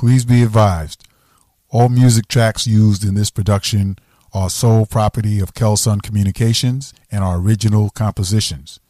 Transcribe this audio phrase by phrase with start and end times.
[0.00, 1.06] Please be advised
[1.68, 3.98] all music tracks used in this production
[4.32, 8.80] are sole property of Kelson Communications and are original compositions.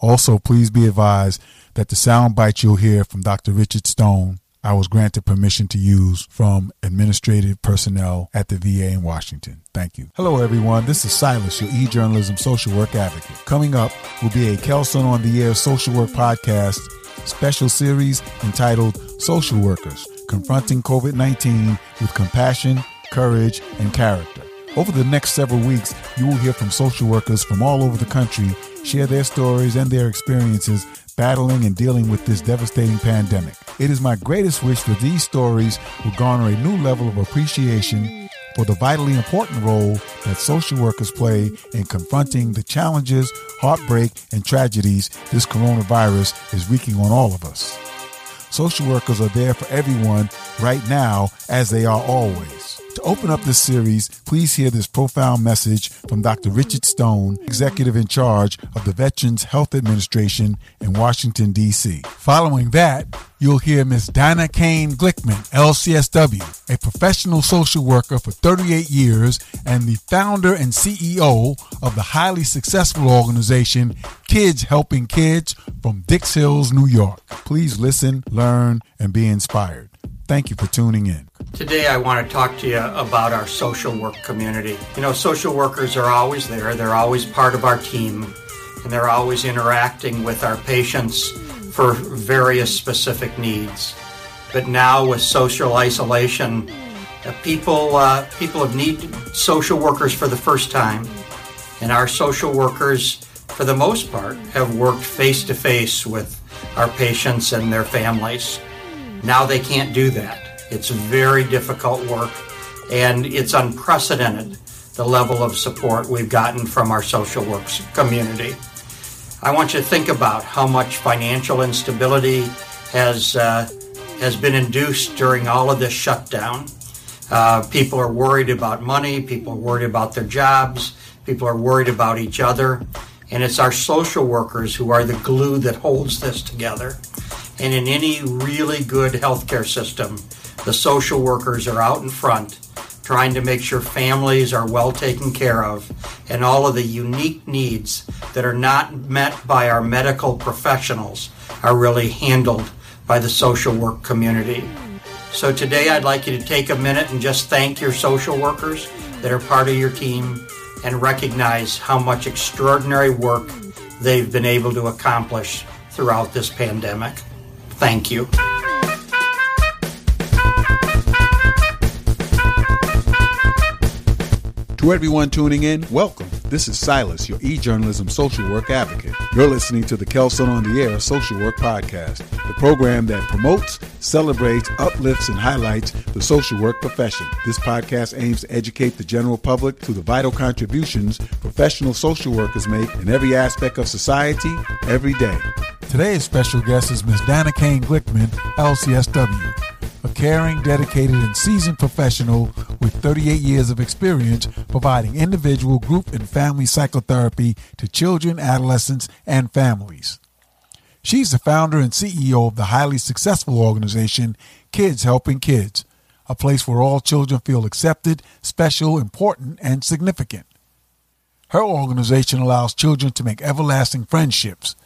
[0.00, 1.40] Also, please be advised
[1.74, 3.52] that the sound bites you'll hear from Dr.
[3.52, 9.04] Richard Stone, I was granted permission to use from administrative personnel at the VA in
[9.04, 9.62] Washington.
[9.72, 10.10] Thank you.
[10.16, 10.86] Hello, everyone.
[10.86, 13.46] This is Silas, your e-journalism social work advocate.
[13.46, 16.80] Coming up will be a Kelson on the Air social work podcast
[17.28, 22.78] special series entitled Social Workers Confronting COVID 19 with Compassion,
[23.10, 24.42] Courage, and Character.
[24.76, 28.04] Over the next several weeks, you will hear from social workers from all over the
[28.04, 28.50] country
[28.84, 30.86] share their stories and their experiences
[31.16, 33.54] battling and dealing with this devastating pandemic.
[33.78, 38.28] It is my greatest wish that these stories will garner a new level of appreciation
[38.54, 44.44] for the vitally important role that social workers play in confronting the challenges, heartbreak, and
[44.44, 47.97] tragedies this coronavirus is wreaking on all of us.
[48.50, 50.28] Social workers are there for everyone
[50.60, 52.57] right now, as they are always.
[52.98, 56.50] To open up this series, please hear this profound message from Dr.
[56.50, 62.02] Richard Stone, executive in charge of the Veterans Health Administration in Washington, D.C.
[62.06, 63.06] Following that,
[63.38, 64.08] you'll hear Ms.
[64.08, 70.72] Dana Kane Glickman, LCSW, a professional social worker for 38 years and the founder and
[70.72, 73.94] CEO of the highly successful organization
[74.28, 77.24] Kidz Helping Kidz from Dix Hills, New York.
[77.28, 79.88] Please listen, learn, and be inspired.
[80.28, 81.26] Thank you for tuning in.
[81.54, 84.76] Today, I want to talk to you about our social work community.
[84.94, 88.34] You know, social workers are always there, they're always part of our team,
[88.84, 91.30] and they're always interacting with our patients
[91.74, 93.94] for various specific needs.
[94.52, 96.70] But now, with social isolation,
[97.42, 101.08] people, uh, people have needed social workers for the first time,
[101.80, 103.14] and our social workers,
[103.48, 106.38] for the most part, have worked face to face with
[106.76, 108.60] our patients and their families.
[109.22, 110.64] Now they can't do that.
[110.70, 112.30] It's very difficult work
[112.90, 114.58] and it's unprecedented
[114.94, 118.56] the level of support we've gotten from our social works community.
[119.42, 122.42] I want you to think about how much financial instability
[122.90, 123.68] has uh,
[124.18, 126.66] has been induced during all of this shutdown.
[127.30, 129.22] Uh, people are worried about money.
[129.22, 130.96] People are worried about their jobs.
[131.24, 132.82] People are worried about each other,
[133.30, 136.96] and it's our social workers who are the glue that holds this together.
[137.60, 140.16] And in any really good healthcare system,
[140.64, 142.58] the social workers are out in front
[143.08, 145.90] trying to make sure families are well taken care of
[146.28, 148.04] and all of the unique needs
[148.34, 151.30] that are not met by our medical professionals
[151.62, 152.70] are really handled
[153.06, 154.62] by the social work community.
[155.32, 158.90] So today I'd like you to take a minute and just thank your social workers
[159.22, 160.46] that are part of your team
[160.84, 163.48] and recognize how much extraordinary work
[164.02, 167.14] they've been able to accomplish throughout this pandemic.
[167.78, 168.26] Thank you.
[174.78, 176.28] To everyone tuning in, welcome.
[176.44, 179.14] This is Silas, your e-journalism social work advocate.
[179.32, 182.18] You're listening to the Kelson on the Air Social Work Podcast,
[182.48, 187.26] the program that promotes, celebrates, uplifts, and highlights the social work profession.
[187.46, 192.66] This podcast aims to educate the general public to the vital contributions professional social workers
[192.66, 194.54] make in every aspect of society,
[194.88, 195.38] every day.
[195.90, 197.20] Today's special guest is Ms.
[197.26, 199.68] Dana Kane Glickman, LCSW
[200.04, 202.46] a caring, dedicated, and seasoned professional
[202.80, 209.52] with 38 years of experience providing individual, group, and family psychotherapy to children, adolescents, and
[209.52, 210.20] families.
[211.02, 214.36] She's the founder and CEO of the highly successful organization
[214.72, 215.84] Kidz Helping Kidz,
[216.26, 220.46] a place where all children feel accepted, special, important, and significant.
[221.48, 224.76] Her organization allows children to make everlasting friendships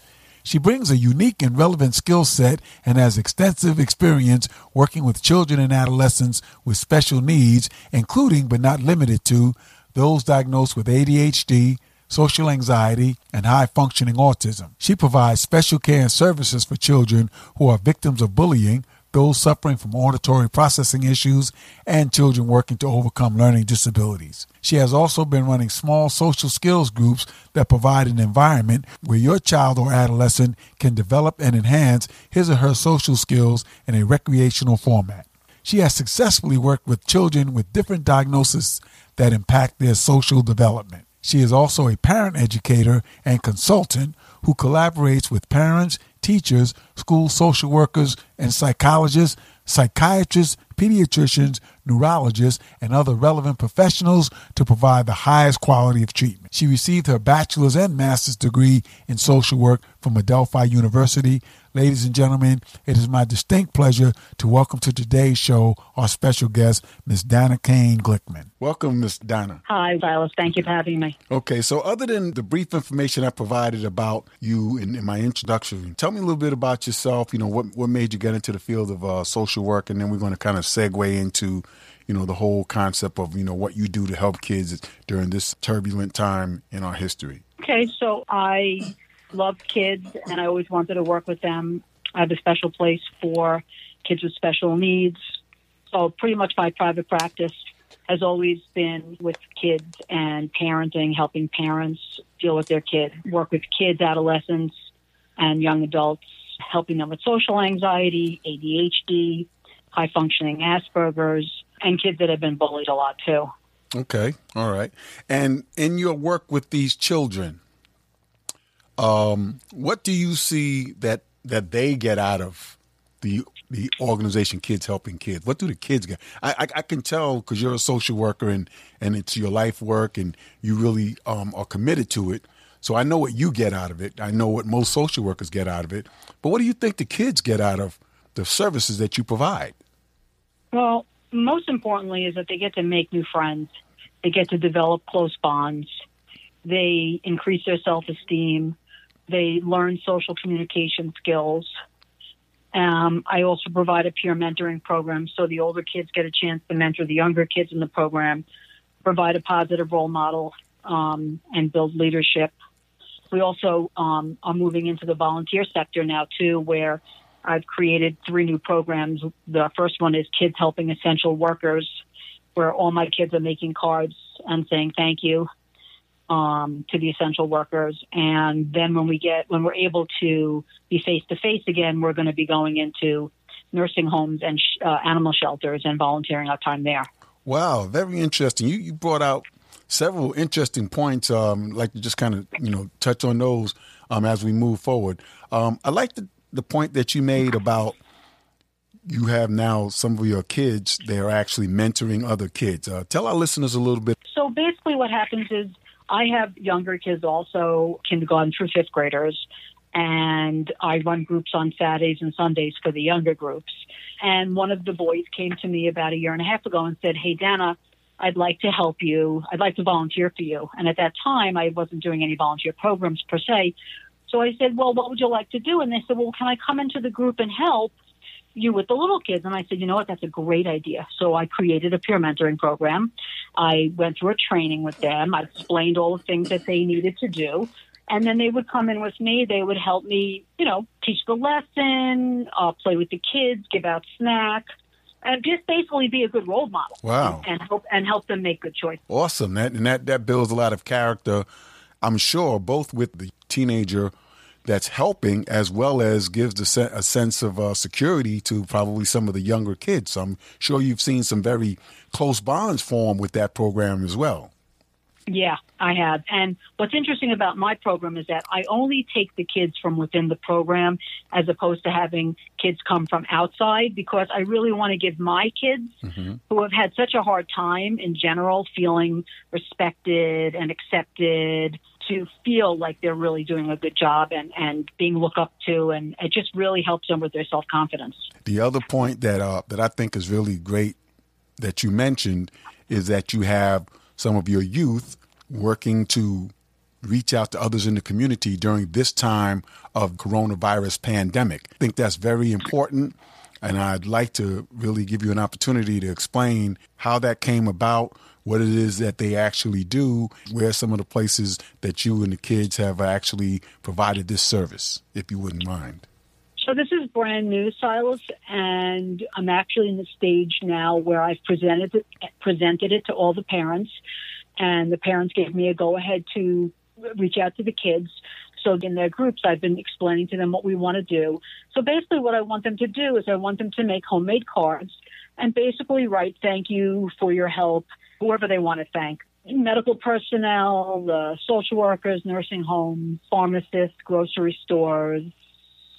[0.43, 5.61] she brings a unique and relevant skill set and has extensive experience working with children
[5.61, 9.55] and adolescents with special needs, including but not limited to
[9.95, 14.71] those diagnosed with ADHD, social anxiety, and high functioning autism.
[14.79, 19.77] She provides special care and services for children who are victims of bullying, those suffering
[19.77, 21.53] from auditory processing issues,
[21.87, 24.47] and children working to overcome learning disabilities.
[24.61, 29.39] She has also been running small social skills groups that provide an environment where your
[29.39, 34.77] child or adolescent can develop and enhance his or her social skills in a recreational
[34.77, 35.27] format.
[35.63, 38.81] She has successfully worked with children with different diagnoses
[39.17, 41.07] that impact their social development.
[41.21, 47.71] She is also a parent educator and consultant who collaborates with parents, teachers, school social
[47.71, 56.03] workers, and psychologists, psychiatrists, pediatricians, neurologists, and other relevant professionals to provide the highest quality
[56.03, 56.55] of treatment.
[56.55, 61.43] She received her bachelor's and master's degree in social work from Adelphi University,
[61.75, 66.51] Ladies and gentlemen, it is my distinct pleasure to welcome to today's show our special
[66.51, 67.23] guest, Ms.
[67.23, 68.51] Dana Kane Glickman.
[68.61, 69.19] Welcome, Ms.
[69.21, 69.63] Dana.
[69.69, 70.31] Hi, Silas.
[70.37, 71.17] Thank you for having me.
[71.31, 75.95] Okay, so other than the brief information I provided about you in, in my introduction,
[75.95, 77.33] tell me a little bit about yourself.
[77.33, 79.89] You know, what, what made you get into the field of uh, social work?
[79.89, 81.63] And then we're going to kind of segue into
[82.07, 85.31] you know the whole concept of you know what you do to help kids during
[85.31, 88.81] this turbulent time in our history okay so i
[89.35, 91.83] love kids and I always wanted to work with them.
[92.15, 93.65] I have a special place for
[94.05, 95.19] kids with special needs.
[95.91, 97.53] So pretty much my private practice
[98.09, 102.01] has always been with kids and parenting, helping parents
[102.41, 104.75] deal with their kids, work with kids, adolescents,
[105.39, 106.27] and young adults,
[106.59, 109.47] helping them with social anxiety, ADHD,
[109.91, 113.51] high functioning Asperger's, and kids that have been bullied a lot too.
[113.95, 114.93] Okay, all right.
[115.29, 117.61] And in your work with these children,
[118.99, 122.77] um, what do you see that that they get out of
[123.23, 125.47] the the organization Kidz Helping Kidz?
[125.47, 126.21] What do the kids get?
[126.43, 128.69] I I, I can tell because you're a social worker and
[129.01, 132.47] and it's your life work and you really um, are committed to it.
[132.81, 134.21] So I know what you get out of it.
[134.21, 136.09] I know what most social workers get out of it.
[136.43, 137.99] But what do you think the kids get out of
[138.35, 139.75] the services that you provide?
[140.73, 143.69] Well, most importantly is that they get to make new friends.
[144.25, 145.89] They get to develop close bonds.
[146.65, 148.77] They increase their self esteem.
[149.29, 151.69] They learn social communication skills.
[152.75, 156.63] Um, I also provide a peer mentoring program so the older kids get a chance
[156.69, 158.45] to mentor the younger kids in the program,
[159.05, 160.55] provide a positive role model,
[160.85, 162.51] um, and build leadership.
[163.31, 167.01] We also um, are moving into the volunteer sector now, too, where
[167.45, 169.23] I've created three new programs.
[169.47, 171.89] The first one is Kids Helping Essential Workers,
[172.55, 174.15] where all my kids are making cards
[174.47, 175.49] and saying thank you
[176.33, 178.03] um, to the essential workers.
[178.11, 182.15] And then when we get when we're able to be face to face again, we're
[182.15, 183.31] going to be going into
[183.71, 187.05] nursing homes and sh- uh, animal shelters and volunteering our time there.
[187.45, 188.67] Wow, very interesting.
[188.69, 189.45] You you brought out
[189.89, 191.31] several interesting points.
[191.31, 193.75] Um, like to just kind of you know touch on those
[194.11, 195.21] um, as we move forward.
[195.51, 197.95] Um, I like the the point that you made about
[199.07, 203.27] you have now some of your kids they are actually mentoring other kids uh, tell
[203.27, 205.67] our listeners a little bit so basically what happens is
[206.09, 209.47] I have younger kids also, kindergarten through fifth graders,
[209.95, 213.73] and I run groups on Saturdays and Sundays for the younger groups.
[214.23, 216.85] And one of the boys came to me about a year and a half ago
[216.85, 217.77] and said, Hey, Dana,
[218.19, 219.43] I'd like to help you.
[219.53, 220.71] I'd like to volunteer for you.
[220.79, 223.75] And at that time, I wasn't doing any volunteer programs per se.
[224.29, 225.81] So I said, Well, what would you like to do?
[225.81, 227.93] And they said, Well, can I come into the group and help?
[228.55, 229.45] You with the little kids.
[229.45, 231.07] And I said, you know what, that's a great idea.
[231.19, 233.13] So I created a peer mentoring program.
[233.57, 235.35] I went through a training with them.
[235.35, 237.69] I explained all the things that they needed to do.
[238.09, 239.47] And then they would come in with me.
[239.49, 243.85] They would help me, you know, teach the lesson, uh, play with the kids, give
[243.85, 244.73] out snacks,
[245.23, 246.99] and just basically be a good role model.
[247.03, 247.43] Wow.
[247.47, 249.05] And, and help and help them make good choices.
[249.09, 249.55] Awesome.
[249.55, 251.45] That and that that builds a lot of character.
[252.03, 254.11] I'm sure both with the teenager
[254.65, 259.29] that's helping as well as gives a, a sense of uh, security to probably some
[259.29, 260.13] of the younger kids.
[260.13, 261.79] So I'm sure you've seen some very
[262.13, 264.52] close bonds form with that program as well.
[265.27, 266.25] Yeah, I have.
[266.31, 270.29] And what's interesting about my program is that I only take the kids from within
[270.29, 270.99] the program
[271.33, 275.51] as opposed to having kids come from outside because I really want to give my
[275.51, 276.35] kids mm-hmm.
[276.49, 282.77] who have had such a hard time in general feeling respected and accepted to feel
[282.77, 286.33] like they're really doing a good job and, and being looked up to, and it
[286.33, 288.17] just really helps them with their self confidence.
[288.45, 290.97] The other point that uh, that I think is really great
[291.61, 292.51] that you mentioned
[292.89, 295.17] is that you have some of your youth
[295.51, 296.51] working to
[297.03, 299.63] reach out to others in the community during this time
[299.95, 301.69] of coronavirus pandemic.
[301.73, 303.17] I think that's very important.
[303.61, 308.17] And I'd like to really give you an opportunity to explain how that came about,
[308.43, 312.33] what it is that they actually do, where some of the places that you and
[312.33, 316.09] the kids have actually provided this service, if you wouldn't mind.
[316.65, 321.43] So this is brand new, Silas, and I'm actually in the stage now where I've
[321.45, 322.07] presented it,
[322.41, 323.91] presented it to all the parents,
[324.59, 326.73] and the parents gave me a go ahead to
[327.17, 328.11] reach out to the kids.
[328.63, 331.41] So in their groups, I've been explaining to them what we want to do.
[331.75, 334.47] So basically, what I want them to do is I want them to make homemade
[334.47, 334.93] cards
[335.37, 337.87] and basically write thank you for your help
[338.21, 345.25] whoever they want to thank medical personnel, the social workers, nursing homes, pharmacists, grocery stores.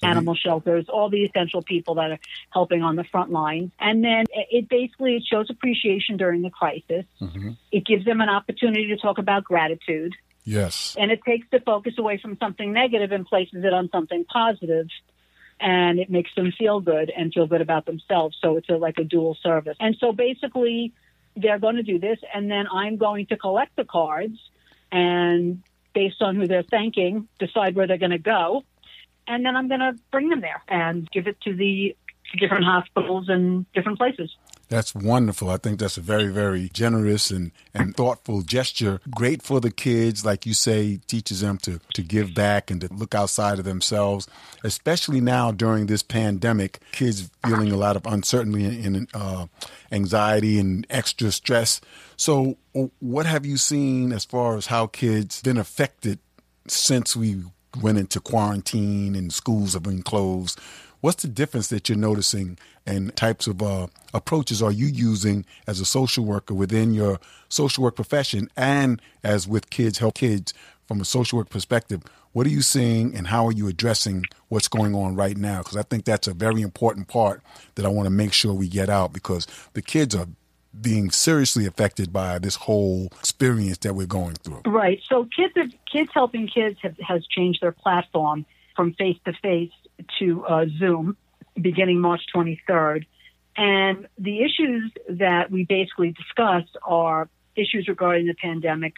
[0.03, 2.19] Animal shelters, all the essential people that are
[2.51, 3.72] helping on the front lines.
[3.79, 7.05] And then it basically it shows appreciation during the crisis.
[7.22, 7.51] Mm-hmm.
[7.72, 10.13] It gives them an opportunity to talk about gratitude.
[10.45, 10.95] Yes.
[11.00, 14.88] And it takes the focus away from something negative and places it on something positive
[15.60, 18.38] and it makes them feel good and feel good about themselves.
[18.41, 19.77] So it's a, like a dual service.
[19.79, 20.93] And so basically,
[21.36, 24.38] they're going to do this, and then I'm going to collect the cards
[24.91, 28.63] and based on who they're thanking, decide where they're going to go.
[29.27, 31.96] And then I'm going to bring them there and give it to the
[32.39, 34.36] different hospitals and different places.
[34.70, 35.51] That's wonderful.
[35.51, 39.00] I think that's a very, very generous and, and thoughtful gesture.
[39.12, 42.92] Great for the kids, like you say, teaches them to, to give back and to
[42.92, 44.27] look outside of themselves,
[44.63, 46.80] especially now during this pandemic.
[46.92, 49.46] Kids feeling a lot of uncertainty and uh,
[49.92, 51.80] anxiety and extra stress.
[52.18, 52.58] So,
[53.00, 56.18] what have you seen as far as how kids been affected
[56.68, 57.44] since we
[57.82, 60.60] went into quarantine and schools have been closed?
[61.01, 65.80] What's the difference that you're noticing and types of uh, approaches are you using as
[65.80, 70.53] a social worker within your social work profession and as with kids, help kids
[70.88, 72.03] from a social work perspective?
[72.32, 75.60] What are you seeing and how are you addressing what's going on right now?
[75.60, 77.42] Because I think that's a very important part
[77.75, 80.27] that I want to make sure we get out because the kids are
[80.80, 84.62] being seriously affected by this whole experience that we're going through.
[84.65, 85.00] Right.
[85.08, 89.72] So kids have, kids helping kids have, has changed their platform from face to face
[90.20, 91.15] to uh, Zoom
[91.60, 93.06] beginning March 23rd.
[93.56, 98.94] And the issues that we basically discussed are issues regarding the pandemic.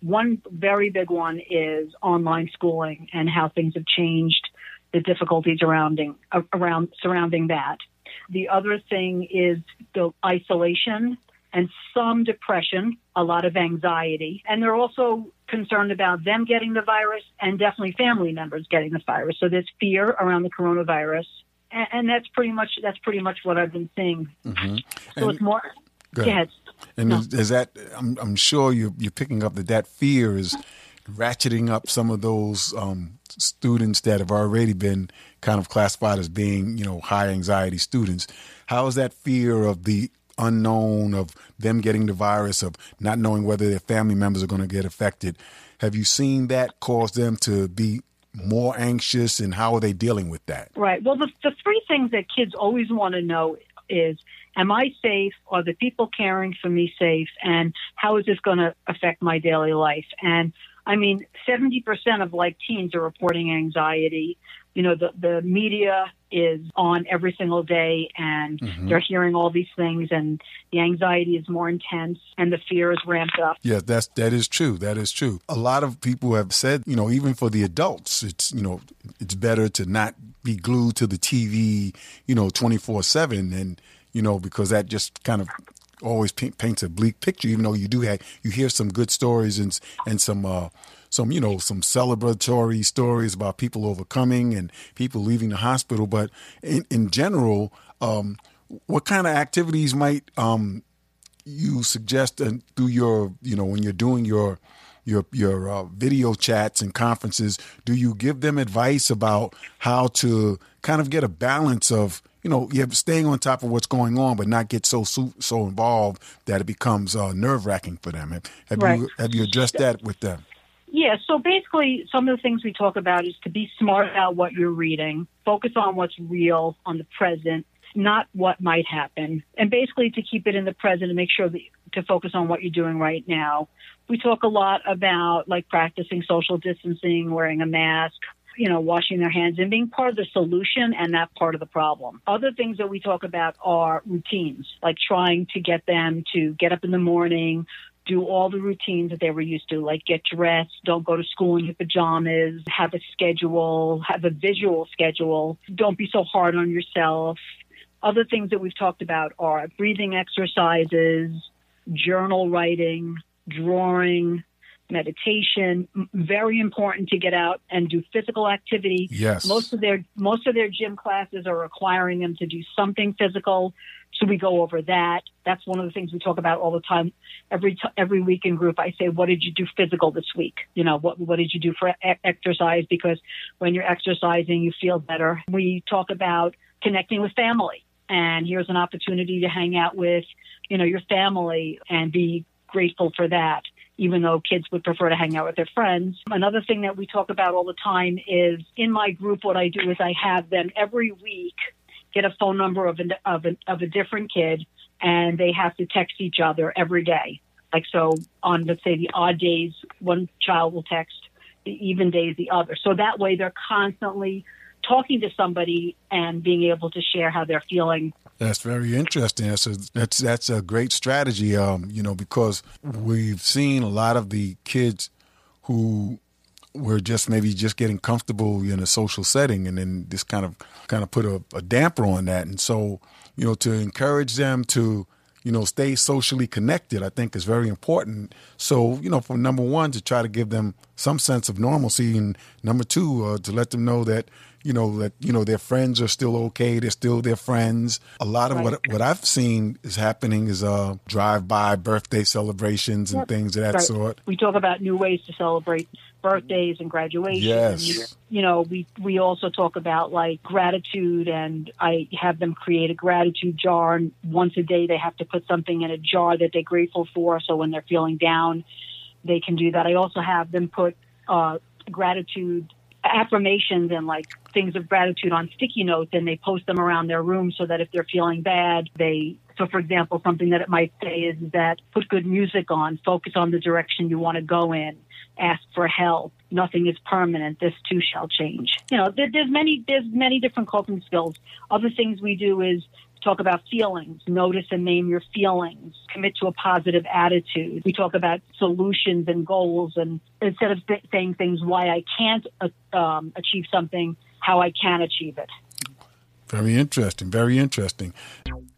[0.00, 4.48] One very big one is online schooling and how things have changed,
[4.92, 6.16] the difficulties surrounding
[6.52, 7.78] around surrounding that.
[8.30, 9.58] The other thing is
[9.94, 11.18] the isolation
[11.52, 16.80] and some depression, a lot of anxiety, and they're also concerned about them getting the
[16.80, 19.36] virus and definitely family members getting the virus.
[19.38, 21.26] So there's fear around the coronavirus,
[21.70, 24.28] and, and that's pretty much that's pretty much what I've been seeing.
[24.46, 24.76] Mm-hmm.
[24.76, 25.62] So and, it's more.
[26.14, 26.48] Go ahead.
[26.96, 27.18] And no.
[27.18, 30.56] is, is, that I'm, I'm sure you you're picking up that that fear is
[31.10, 35.10] ratcheting up some of those um, students that have already been
[35.42, 38.26] kind of classified as being you know high anxiety students.
[38.66, 43.44] How is that fear of the unknown of them getting the virus, of not knowing
[43.44, 45.36] whether their family members are going to get affected.
[45.78, 48.00] Have you seen that cause them to be
[48.34, 50.70] more anxious, and how are they dealing with that?
[50.74, 51.02] Right.
[51.02, 53.56] Well, the, the three things that kids always want to know
[53.90, 54.16] is
[54.56, 55.32] Am I safe?
[55.48, 57.28] Are the people caring for me safe?
[57.42, 60.04] And how is this going to affect my daily life?
[60.20, 60.52] And
[60.86, 61.84] I mean, 70%
[62.22, 64.36] of like teens are reporting anxiety
[64.74, 68.88] you know, the, the media is on every single day and mm-hmm.
[68.88, 70.40] they're hearing all these things and
[70.72, 73.58] the anxiety is more intense and the fear is ramped up.
[73.62, 74.78] Yes, that's that is true.
[74.78, 75.40] That is true.
[75.48, 78.80] A lot of people have said, you know, even for the adults, it's you know,
[79.20, 81.94] it's better to not be glued to the TV,
[82.26, 83.80] you know, 24/7 and
[84.12, 85.48] you know, because that just kind of
[86.02, 89.60] always paints a bleak picture even though you do have you hear some good stories
[89.60, 90.68] and and some uh
[91.12, 96.06] some you know some celebratory stories about people overcoming and people leaving the hospital.
[96.06, 96.30] But
[96.62, 98.38] in, in general, um,
[98.86, 100.82] what kind of activities might um,
[101.44, 102.40] you suggest
[102.76, 104.58] through your you know when you're doing your
[105.04, 110.58] your your uh, video chats and conferences do you give them advice about how to
[110.80, 114.18] kind of get a balance of you know you're staying on top of what's going
[114.18, 118.12] on but not get so so, so involved that it becomes uh, nerve wracking for
[118.12, 119.00] them have, have right.
[119.00, 120.44] you have you addressed that with them
[120.94, 124.36] yeah, so basically, some of the things we talk about is to be smart about
[124.36, 129.70] what you're reading, focus on what's real, on the present, not what might happen, and
[129.70, 131.60] basically to keep it in the present and make sure that
[131.94, 133.70] to focus on what you're doing right now.
[134.08, 138.16] We talk a lot about like practicing social distancing, wearing a mask,
[138.56, 141.60] you know, washing their hands and being part of the solution and not part of
[141.60, 142.20] the problem.
[142.26, 146.72] Other things that we talk about are routines, like trying to get them to get
[146.72, 147.66] up in the morning,
[148.06, 151.24] do all the routines that they were used to, like get dressed, don't go to
[151.24, 156.56] school in your pajamas, have a schedule, have a visual schedule, don't be so hard
[156.56, 157.38] on yourself.
[158.02, 161.30] Other things that we've talked about are breathing exercises,
[161.92, 163.16] journal writing,
[163.48, 164.42] drawing,
[164.92, 165.88] meditation.
[166.12, 169.08] Very important to get out and do physical activity.
[169.10, 169.46] Yes.
[169.46, 173.74] Most of their most of their gym classes are requiring them to do something physical.
[174.20, 175.22] So we go over that.
[175.44, 177.12] That's one of the things we talk about all the time.
[177.50, 180.54] Every t- every week in group, I say, "What did you do physical this week?
[180.74, 182.84] You know, what what did you do for e- exercise?
[182.88, 183.18] Because
[183.58, 188.76] when you're exercising, you feel better." We talk about connecting with family, and here's an
[188.76, 190.24] opportunity to hang out with,
[190.68, 193.62] you know, your family and be grateful for that
[194.02, 196.20] even though kids would prefer to hang out with their friends.
[196.28, 199.68] Another thing that we talk about all the time is in my group, what I
[199.68, 201.54] do is I have them every week
[202.12, 204.66] get a phone number of a, of a, of a different kid
[205.00, 207.40] and they have to text each other every day.
[207.72, 211.16] Like so on let's say the odd days one child will text,
[211.64, 212.76] the even days the other.
[212.82, 214.44] So that way they're constantly
[214.86, 218.12] talking to somebody and being able to share how they're feeling.
[218.38, 219.48] That's very interesting.
[219.48, 221.56] That's a, that's that's a great strategy.
[221.56, 225.10] Um, you know, because we've seen a lot of the kids
[225.62, 226.18] who
[226.74, 230.56] were just maybe just getting comfortable in a social setting, and then this kind of
[230.88, 232.46] kind of put a, a damper on that.
[232.46, 233.00] And so,
[233.36, 235.06] you know, to encourage them to
[235.44, 238.34] you know, stay socially connected, I think is very important.
[238.56, 242.16] So, you know, for number one, to try to give them some sense of normalcy,
[242.16, 244.30] and number two, uh, to let them know that,
[244.64, 246.78] you know, that, you know, their friends are still okay.
[246.78, 248.00] They're still their friends.
[248.20, 248.64] A lot of right.
[248.64, 253.28] what, what I've seen is happening is uh, drive by birthday celebrations and yep.
[253.28, 253.82] things of that right.
[253.82, 254.20] sort.
[254.26, 255.88] We talk about new ways to celebrate
[256.22, 257.44] birthdays and graduations.
[257.44, 258.16] Yes.
[258.30, 262.94] You know, we we also talk about like gratitude, and I have them create a
[262.94, 266.50] gratitude jar, and once a day they have to put something in a jar that
[266.52, 267.40] they're grateful for.
[267.40, 268.64] So when they're feeling down,
[269.24, 269.86] they can do that.
[269.86, 270.96] I also have them put
[271.28, 271.58] uh,
[271.90, 272.72] gratitude
[273.04, 277.22] affirmations and like things of gratitude on sticky notes and they post them around their
[277.22, 280.92] room so that if they're feeling bad, they so for example, something that it might
[281.02, 284.72] say is that put good music on, focus on the direction you want to go
[284.72, 284.96] in,
[285.38, 286.32] ask for help.
[286.50, 287.60] Nothing is permanent.
[287.60, 288.70] This too shall change.
[288.90, 291.36] You know, there, there's many there's many different coping skills.
[291.70, 292.82] Other things we do is
[293.22, 297.82] talk about feelings, notice and name your feelings, commit to a positive attitude.
[297.84, 302.46] We talk about solutions and goals, and instead of th- saying things why I can't
[302.60, 305.48] uh, um, achieve something, how I can achieve it.
[306.48, 307.30] Very interesting.
[307.30, 308.12] Very interesting.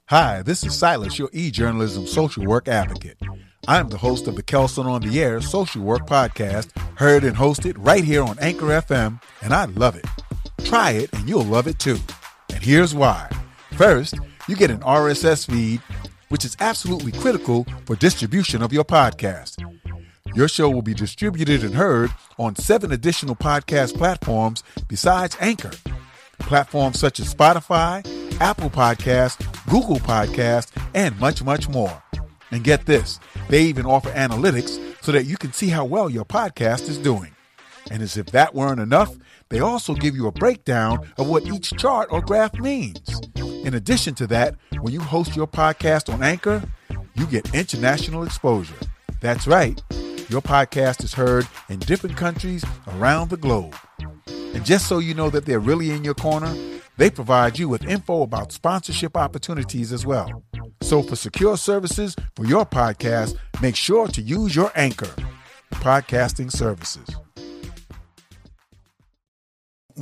[0.07, 3.19] Hi, this is Silas, your e-journalism social work advocate.
[3.67, 7.75] I'm the host of the Kelson on the Air social work podcast, heard and hosted
[7.79, 10.05] right here on Anchor FM, and I love it.
[10.65, 11.99] Try it and you'll love it too.
[12.53, 13.29] And here's why.
[13.73, 15.81] First, you get an RSS feed,
[16.29, 19.59] which is absolutely critical for distribution of your podcast.
[20.35, 25.71] Your show will be distributed and heard on seven additional podcast platforms besides Anchor.
[26.41, 28.05] Platforms such as Spotify,
[28.41, 32.03] Apple Podcasts, Google Podcasts, and much, much more.
[32.51, 36.25] And get this, they even offer analytics so that you can see how well your
[36.25, 37.35] podcast is doing.
[37.91, 39.15] And as if that weren't enough,
[39.54, 43.21] they also give you a breakdown of what each chart or graph means.
[43.36, 46.60] In addition to that, when you host your podcast on Anchor,
[47.14, 48.75] you get international exposure.
[49.21, 49.80] That's right,
[50.28, 52.64] your podcast is heard in different countries
[52.97, 53.76] around the globe.
[54.26, 56.52] And just so you know that they're really in your corner,
[56.97, 60.43] they provide you with info about sponsorship opportunities as well.
[60.80, 65.14] So for secure services for your podcast, make sure to use your Anchor
[65.71, 67.14] podcasting services.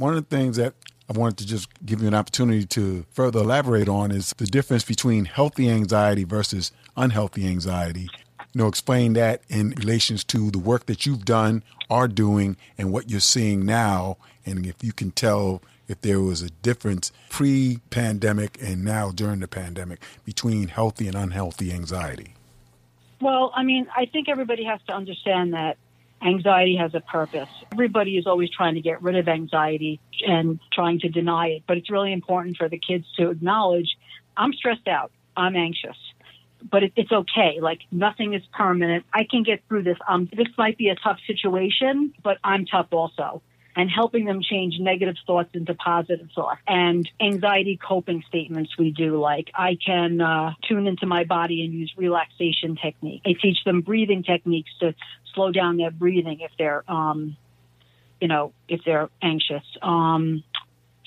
[0.03, 0.75] One of the things that
[1.09, 4.83] I wanted to just give you an opportunity to further elaborate on is the difference
[4.83, 8.09] between healthy anxiety versus unhealthy anxiety.
[8.53, 12.93] You know, explain that in relations to the work that you've done, are doing, and
[12.93, 17.79] what you're seeing now, and if you can tell if there was a difference pre
[17.91, 22.35] pandemic and now during the pandemic between healthy and unhealthy anxiety?
[23.21, 25.77] Well, I mean, I think everybody has to understand that
[26.25, 27.49] anxiety has a purpose.
[27.73, 31.77] Everybody is always trying to get rid of anxiety and trying to deny it, but
[31.77, 33.97] it's really important for the kids to acknowledge
[34.37, 35.97] I'm stressed out, I'm anxious.
[36.71, 37.59] But it, it's okay.
[37.61, 39.05] Like nothing is permanent.
[39.13, 39.99] I can get through this.
[40.09, 43.43] Um, this might be a tough situation, but I'm tough also
[43.75, 46.61] and helping them change negative thoughts into positive thoughts.
[46.67, 51.73] And anxiety coping statements we do, like I can uh, tune into my body and
[51.73, 53.23] use relaxation technique.
[53.27, 54.95] I teach them breathing techniques to
[55.35, 57.37] slow down their breathing if they're, um,
[58.21, 59.65] you know, if they're anxious.
[59.81, 60.45] Um,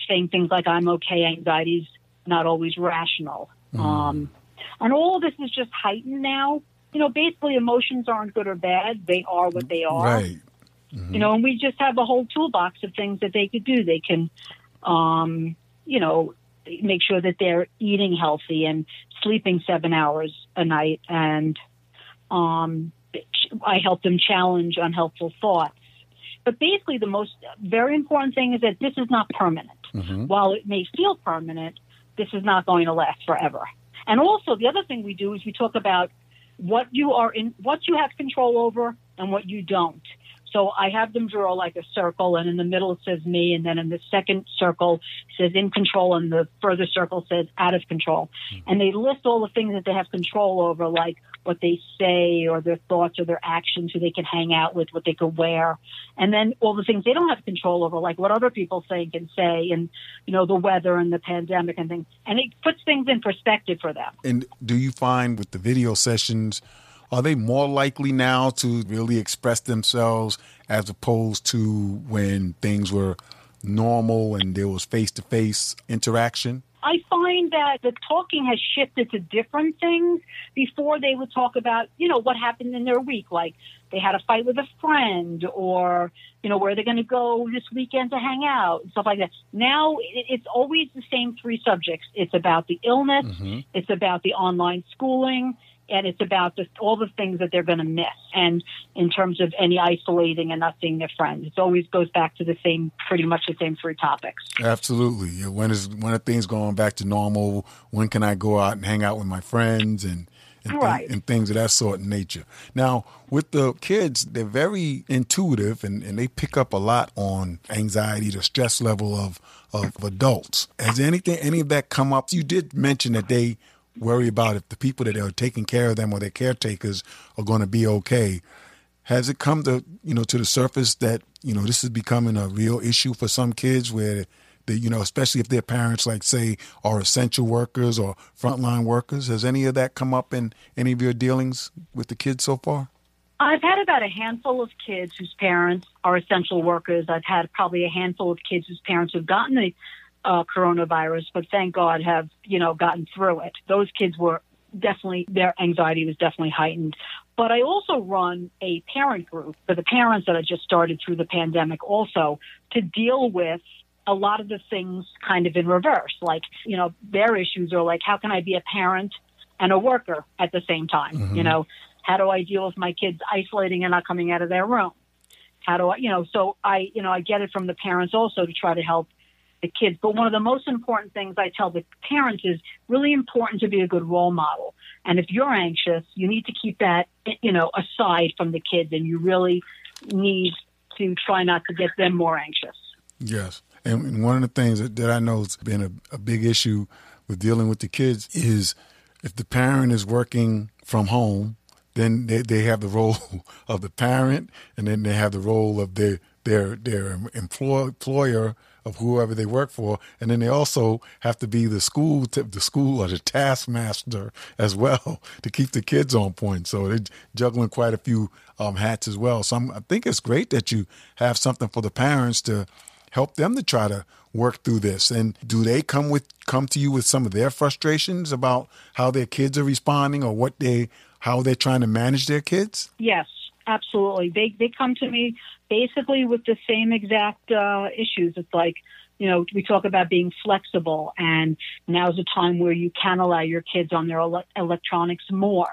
[0.08, 1.88] saying things like I'm okay, anxiety's
[2.26, 3.50] not always rational.
[3.74, 3.80] Mm.
[3.80, 4.32] Um,
[4.80, 6.62] and all this is just heightened now.
[6.94, 9.06] You know, basically emotions aren't good or bad.
[9.06, 10.06] They are what they are.
[10.06, 10.40] Right.
[10.94, 11.14] Mm-hmm.
[11.14, 13.84] You know, and we just have a whole toolbox of things that they could do.
[13.84, 14.30] They can,
[14.82, 16.36] um, you know,
[16.82, 18.86] make sure that they're eating healthy and
[19.22, 21.02] sleeping seven hours a night.
[21.10, 21.60] And
[22.32, 22.92] um,
[23.66, 25.76] I help them challenge unhelpful thoughts.
[26.44, 29.80] But basically, the most very important thing is that this is not permanent.
[29.94, 30.28] Mm-hmm.
[30.28, 31.80] While it may feel permanent,
[32.18, 33.62] this is not going to last forever.
[34.08, 36.12] And also, the other thing we do is we talk about
[36.58, 40.02] what you are in, what you have control over, and what you don't.
[40.56, 43.54] So I have them draw like a circle, and in the middle it says me,
[43.56, 45.02] and then in the second circle
[45.38, 48.30] says in control, and the further circle says out of control.
[48.54, 48.70] Mm-hmm.
[48.70, 52.48] And they list all the things that they have control over, like what they say
[52.48, 55.36] or their thoughts or their actions, who they can hang out with, what they can
[55.36, 55.78] wear,
[56.18, 59.14] and then all the things they don't have control over, like what other people think
[59.14, 59.90] and say, and
[60.26, 62.06] you know the weather and the pandemic and things.
[62.26, 64.14] And it puts things in perspective for them.
[64.24, 66.62] And do you find with the video sessions?
[67.12, 70.38] Are they more likely now to really express themselves
[70.68, 73.16] as opposed to when things were
[73.64, 76.64] normal and there was face to face interaction?
[76.86, 80.22] I find that the talking has shifted to different things.
[80.54, 83.56] Before they would talk about, you know, what happened in their week, like
[83.92, 86.12] they had a fight with a friend or,
[86.44, 89.18] you know, where they're going to go this weekend to hang out and stuff like
[89.18, 89.32] that.
[89.52, 92.06] Now it's always the same three subjects.
[92.14, 93.26] It's about the illness.
[93.26, 93.60] Mm-hmm.
[93.74, 95.58] It's about the online schooling
[95.90, 98.06] and it's about just all the things that they're going to miss.
[98.34, 98.64] And
[98.96, 102.44] in terms of any isolating and not seeing their friends, it always goes back to
[102.44, 104.44] the same, pretty much the same three topics.
[104.62, 105.48] Absolutely.
[105.48, 107.66] When is when are things going back to normal?
[107.92, 110.28] When can I go out and hang out with my friends and
[110.66, 111.08] and, right.
[111.10, 112.44] and things of that sort in nature.
[112.74, 117.60] Now, with the kids, they're very intuitive and, and they pick up a lot on
[117.70, 119.40] anxiety, the stress level of,
[119.74, 120.68] of adults.
[120.80, 122.34] Has anything, any of that come up?
[122.34, 123.58] You did mention that they
[123.98, 127.04] worry about if the people that are taking care of them or their caretakers
[127.38, 128.42] are going to be okay.
[129.04, 132.38] Has it come to you know to the surface that you know this is becoming
[132.38, 134.26] a real issue for some kids where
[134.66, 139.28] they you know especially if their parents like say are essential workers or frontline workers?
[139.28, 142.58] Has any of that come up in any of your dealings with the kids so
[142.58, 142.90] far?
[143.40, 147.06] I've had about a handful of kids whose parents are essential workers.
[147.10, 149.74] I've had probably a handful of kids whose parents have gotten the
[150.26, 153.54] uh, coronavirus, but thank God have, you know, gotten through it.
[153.68, 154.42] Those kids were
[154.78, 156.96] definitely, their anxiety was definitely heightened.
[157.38, 161.18] But I also run a parent group for the parents that I just started through
[161.18, 162.40] the pandemic also
[162.72, 163.62] to deal with
[164.08, 166.16] a lot of the things kind of in reverse.
[166.22, 169.14] Like, you know, their issues are like, how can I be a parent
[169.60, 171.16] and a worker at the same time?
[171.18, 171.36] Mm-hmm.
[171.36, 171.68] You know,
[172.02, 174.92] how do I deal with my kids isolating and not coming out of their room?
[175.60, 178.14] How do I, you know, so I, you know, I get it from the parents
[178.14, 179.08] also to try to help
[179.66, 179.98] the kids.
[180.02, 183.68] But one of the most important things I tell the parents is really important to
[183.68, 184.76] be a good role model.
[185.06, 187.08] And if you're anxious, you need to keep that,
[187.42, 189.62] you know, aside from the kids and you really
[190.06, 190.54] need
[190.98, 192.76] to try not to get them more anxious.
[193.20, 193.62] Yes.
[193.84, 196.88] And one of the things that, that I know has been a, a big issue
[197.28, 198.76] with dealing with the kids is
[199.24, 201.58] if the parent is working from home,
[201.94, 203.18] then they, they have the role
[203.68, 208.56] of the parent and then they have the role of their their their employer
[208.86, 212.62] of whoever they work for, and then they also have to be the school, the
[212.62, 216.68] school or the taskmaster as well to keep the kids on point.
[216.68, 217.00] So they're
[217.36, 218.30] juggling quite a few
[218.60, 219.44] um, hats as well.
[219.44, 222.68] So I'm, I think it's great that you have something for the parents to
[223.12, 225.10] help them to try to work through this.
[225.10, 229.10] And do they come with come to you with some of their frustrations about how
[229.10, 232.92] their kids are responding or what they how they're trying to manage their kids?
[233.00, 233.28] Yes,
[233.68, 234.30] absolutely.
[234.30, 235.36] They they come to me
[235.70, 238.34] basically with the same exact uh, issues.
[238.38, 238.76] It's like,
[239.18, 243.42] you know, we talk about being flexible, and now's a time where you can allow
[243.42, 245.70] your kids on their ele- electronics more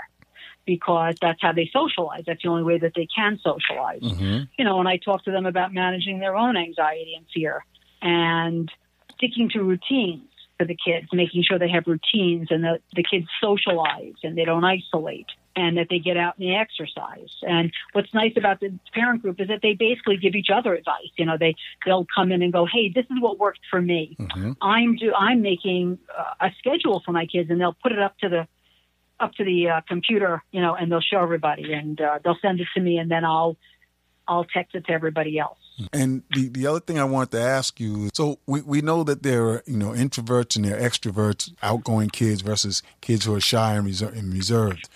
[0.64, 2.22] because that's how they socialize.
[2.26, 4.02] That's the only way that they can socialize.
[4.02, 4.44] Mm-hmm.
[4.59, 7.64] You know, and I talk to them about managing their own anxiety and fear
[8.00, 8.70] and
[9.14, 10.28] sticking to routines
[10.59, 14.44] for the kids, making sure they have routines and the, the kids socialize and they
[14.44, 17.30] don't isolate and that they get out and they exercise.
[17.42, 21.10] And what's nice about the parent group is that they basically give each other advice.
[21.16, 24.16] You know, they they'll come in and go, "Hey, this is what worked for me.
[24.18, 24.52] Mm-hmm.
[24.60, 28.18] I'm do I'm making uh, a schedule for my kids, and they'll put it up
[28.18, 28.46] to the
[29.20, 32.60] up to the uh, computer, you know, and they'll show everybody, and uh, they'll send
[32.60, 33.56] it to me, and then I'll
[34.26, 35.58] I'll text it to everybody else.
[35.92, 39.22] And the, the other thing I wanted to ask you, so we, we know that
[39.22, 43.40] there are, you know, introverts and there are extroverts, outgoing kids versus kids who are
[43.40, 44.88] shy and, reser- and reserved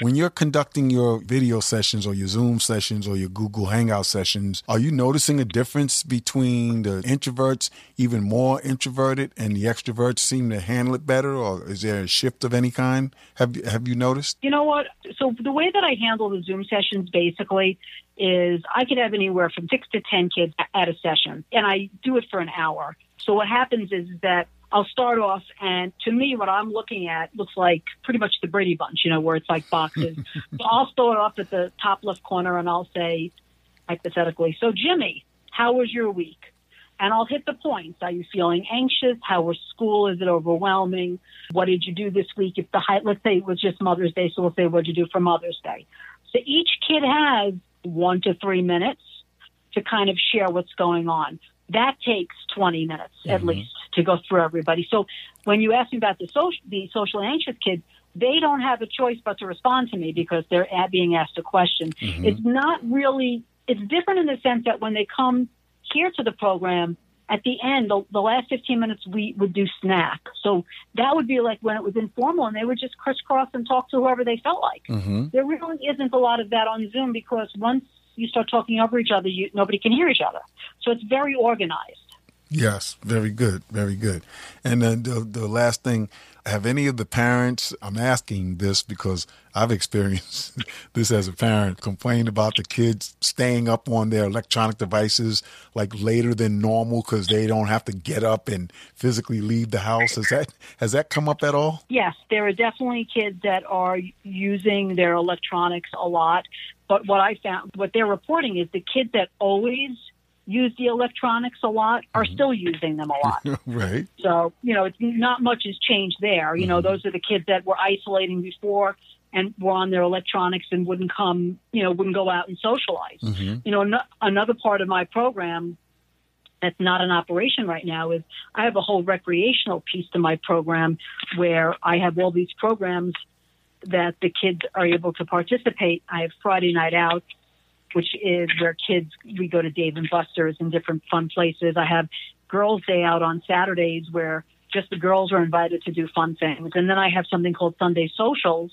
[0.00, 4.62] when you're conducting your video sessions or your Zoom sessions or your Google Hangout sessions,
[4.68, 10.50] are you noticing a difference between the introverts, even more introverted, and the extroverts seem
[10.50, 13.14] to handle it better, or is there a shift of any kind?
[13.34, 14.38] Have have you noticed?
[14.42, 14.86] You know what?
[15.16, 17.78] So the way that I handle the Zoom sessions basically
[18.16, 21.90] is I could have anywhere from six to ten kids at a session, and I
[22.02, 22.96] do it for an hour.
[23.18, 27.34] So what happens is that I'll start off, and to me, what I'm looking at
[27.34, 30.18] looks like pretty much the Brady Bunch, you know, where it's like boxes.
[30.50, 33.32] so I'll start off at the top left corner, and I'll say,
[33.88, 36.38] hypothetically, so Jimmy, how was your week?
[37.00, 37.98] And I'll hit the points.
[38.02, 39.16] Are you feeling anxious?
[39.22, 40.08] How was school?
[40.08, 41.20] Is it overwhelming?
[41.52, 42.54] What did you do this week?
[42.58, 44.96] If the high, let's say it was just Mother's Day, so we'll say what did
[44.96, 45.86] you do for Mother's Day.
[46.32, 47.54] So each kid has
[47.84, 49.00] one to three minutes
[49.74, 51.38] to kind of share what's going on
[51.70, 53.30] that takes 20 minutes mm-hmm.
[53.30, 54.86] at least to go through everybody.
[54.90, 55.06] So
[55.44, 57.82] when you ask me about the social, the socially anxious kids,
[58.14, 61.42] they don't have a choice but to respond to me because they're being asked a
[61.42, 61.92] question.
[61.92, 62.24] Mm-hmm.
[62.24, 65.48] It's not really, it's different in the sense that when they come
[65.92, 66.96] here to the program,
[67.30, 70.20] at the end, the, the last 15 minutes, we would do snack.
[70.42, 73.66] So that would be like when it was informal and they would just crisscross and
[73.68, 74.82] talk to whoever they felt like.
[74.88, 75.26] Mm-hmm.
[75.32, 77.84] There really isn't a lot of that on Zoom because once
[78.18, 80.40] you start talking over each other, you, nobody can hear each other.
[80.82, 82.08] So it's very organized.
[82.50, 84.22] Yes, very good, very good.
[84.64, 86.08] And then the, the last thing,
[86.46, 90.58] have any of the parents, I'm asking this because I've experienced
[90.94, 95.42] this as a parent, complained about the kids staying up on their electronic devices
[95.74, 99.80] like later than normal because they don't have to get up and physically leave the
[99.80, 100.14] house.
[100.14, 101.84] Has that has that come up at all?
[101.90, 106.46] Yes, there are definitely kids that are using their electronics a lot.
[106.88, 109.90] But what I found, what they're reporting is the kids that always
[110.46, 112.32] use the electronics a lot are mm-hmm.
[112.32, 113.60] still using them a lot.
[113.66, 114.06] right.
[114.20, 116.56] So, you know, it's not much has changed there.
[116.56, 116.70] You mm-hmm.
[116.70, 118.96] know, those are the kids that were isolating before
[119.32, 123.20] and were on their electronics and wouldn't come, you know, wouldn't go out and socialize.
[123.22, 123.58] Mm-hmm.
[123.64, 125.76] You know, no, another part of my program
[126.62, 128.22] that's not in operation right now is
[128.54, 130.98] I have a whole recreational piece to my program
[131.36, 133.12] where I have all these programs
[133.86, 136.02] that the kids are able to participate.
[136.08, 137.22] I have Friday night out
[137.92, 141.74] which is where kids we go to Dave and Buster's and different fun places.
[141.76, 142.08] I have
[142.48, 146.72] Girls' Day out on Saturdays where just the girls are invited to do fun things,
[146.74, 148.70] and then I have something called Sunday Socials,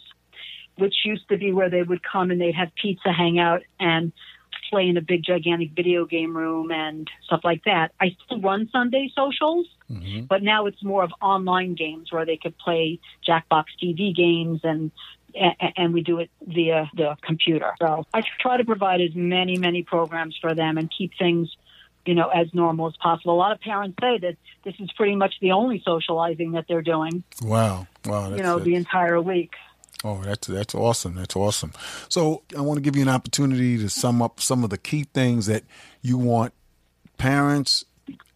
[0.78, 4.12] which used to be where they would come and they'd have pizza, hang out, and
[4.70, 7.92] play in a big gigantic video game room and stuff like that.
[8.02, 10.26] I still run Sunday socials, mm-hmm.
[10.26, 14.92] but now it's more of online games where they could play Jackbox TV games and
[15.76, 17.74] and we do it via the computer.
[17.82, 21.54] So I try to provide as many, many programs for them and keep things,
[22.06, 23.34] you know, as normal as possible.
[23.34, 26.82] A lot of parents say that this is pretty much the only socializing that they're
[26.82, 27.24] doing.
[27.42, 27.88] Wow.
[28.06, 28.34] Wow.
[28.34, 29.52] you know, the entire week.
[30.04, 31.16] Oh, that's that's awesome.
[31.16, 31.74] That's awesome.
[32.10, 35.06] So I want to give you an opportunity to sum up some of the key
[35.14, 35.64] things that
[36.02, 36.54] you want
[37.18, 37.86] parents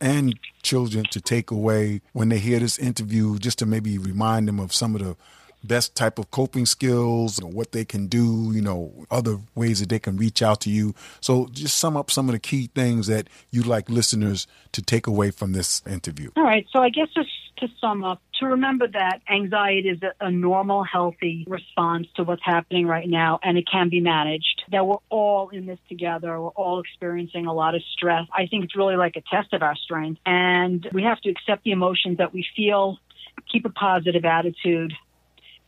[0.02, 4.60] and children to take away when they hear this interview, just to maybe remind them
[4.60, 5.16] of some of the
[5.64, 9.80] best type of coping skills, you know, what they can do, you know, other ways
[9.80, 10.94] that they can reach out to you.
[11.22, 15.08] So just sum up some of the key things that you'd like listeners to take
[15.08, 16.30] away from this interview.
[16.38, 16.66] All right.
[16.72, 17.30] So I guess just
[17.60, 22.44] to sum up, to remember that anxiety is a, a normal, healthy response to what's
[22.44, 24.64] happening right now, and it can be managed.
[24.72, 26.40] That we're all in this together.
[26.40, 28.28] We're all experiencing a lot of stress.
[28.34, 31.64] I think it's really like a test of our strength, and we have to accept
[31.64, 32.98] the emotions that we feel,
[33.52, 34.94] keep a positive attitude,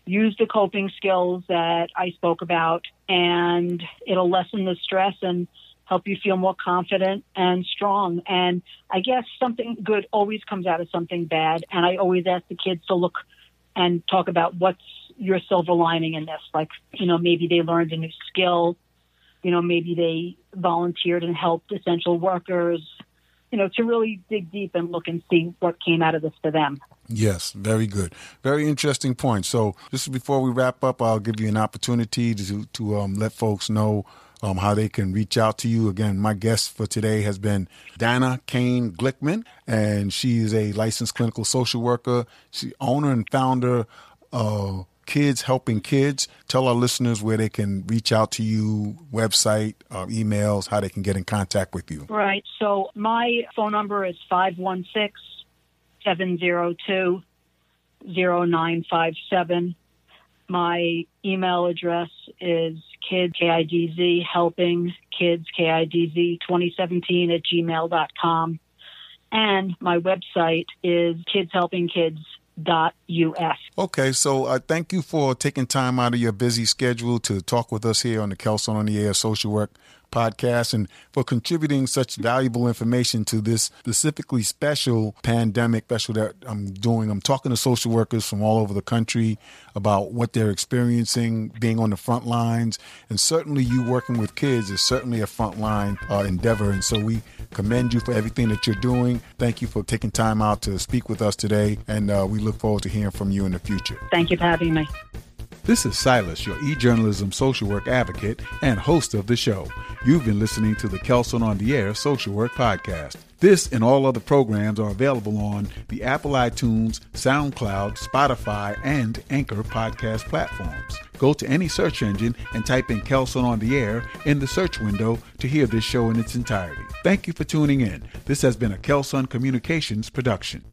[0.05, 5.47] use the coping skills that I spoke about, and it'll lessen the stress and
[5.91, 8.21] help you feel more confident and strong.
[8.25, 11.65] And I guess something good always comes out of something bad.
[11.69, 13.15] And I always ask the kids to look
[13.75, 14.79] and talk about what's
[15.17, 16.39] your silver lining in this.
[16.53, 18.77] Like, you know, maybe they learned a new skill.
[19.43, 22.81] You know, maybe they volunteered and helped essential workers
[23.51, 26.31] you know, to really dig deep and look and see what came out of this
[26.41, 26.79] for them.
[27.09, 28.15] Yes, very good.
[28.43, 29.45] Very interesting point.
[29.45, 33.33] So, just before we wrap up, I'll give you an opportunity to to um, let
[33.33, 34.05] folks know
[34.41, 35.89] um, how they can reach out to you.
[35.89, 41.15] Again, my guest for today has been Dana Kane Glickman, and she is a licensed
[41.15, 42.25] clinical social worker.
[42.51, 43.85] She owner and founder
[44.31, 46.27] of Kidz Helping Kidz.
[46.47, 50.89] Tell our listeners where they can reach out to you, website, uh, emails, how they
[50.89, 52.05] can get in contact with you.
[52.09, 52.43] Right.
[52.59, 55.11] So my phone number is 516
[56.03, 57.21] 702
[58.05, 59.75] 0957.
[60.47, 68.59] My email address is kids, K-I-D-Z, helping kids, K-I-D-Z, 2017 at gmail.com.
[69.31, 71.89] And my website is Kids Helping
[72.67, 73.57] us.
[73.77, 77.71] Okay, so uh, thank you for taking time out of your busy schedule to talk
[77.71, 79.71] with us here on the Kelson on the Air Social Work
[80.11, 86.71] podcast and for contributing such valuable information to this specifically special pandemic special that I'm
[86.71, 87.09] doing.
[87.09, 89.37] I'm talking to social workers from all over the country
[89.75, 92.79] about what they're experiencing being on the front lines.
[93.09, 96.71] And certainly you working with kids is certainly a frontline uh, endeavor.
[96.71, 97.21] And so we
[97.51, 99.21] commend you for everything that you're doing.
[99.37, 101.77] Thank you for taking time out to speak with us today.
[101.87, 103.99] And uh, we look forward to hearing from you in the future.
[104.11, 104.87] Thank you for having me.
[105.63, 109.67] This is Silas, your e-journalism social work advocate and host of the show.
[110.03, 113.17] You've been listening to the Kelson on the Air Social Work Podcast.
[113.41, 119.63] This and all other programs are available on the Apple iTunes, SoundCloud, Spotify, and Anchor
[119.63, 120.97] podcast platforms.
[121.19, 124.79] Go to any search engine and type in Kelson on the Air in the search
[124.79, 126.81] window to hear this show in its entirety.
[127.03, 128.03] Thank you for tuning in.
[128.25, 130.70] This has been a Kelson Communications production.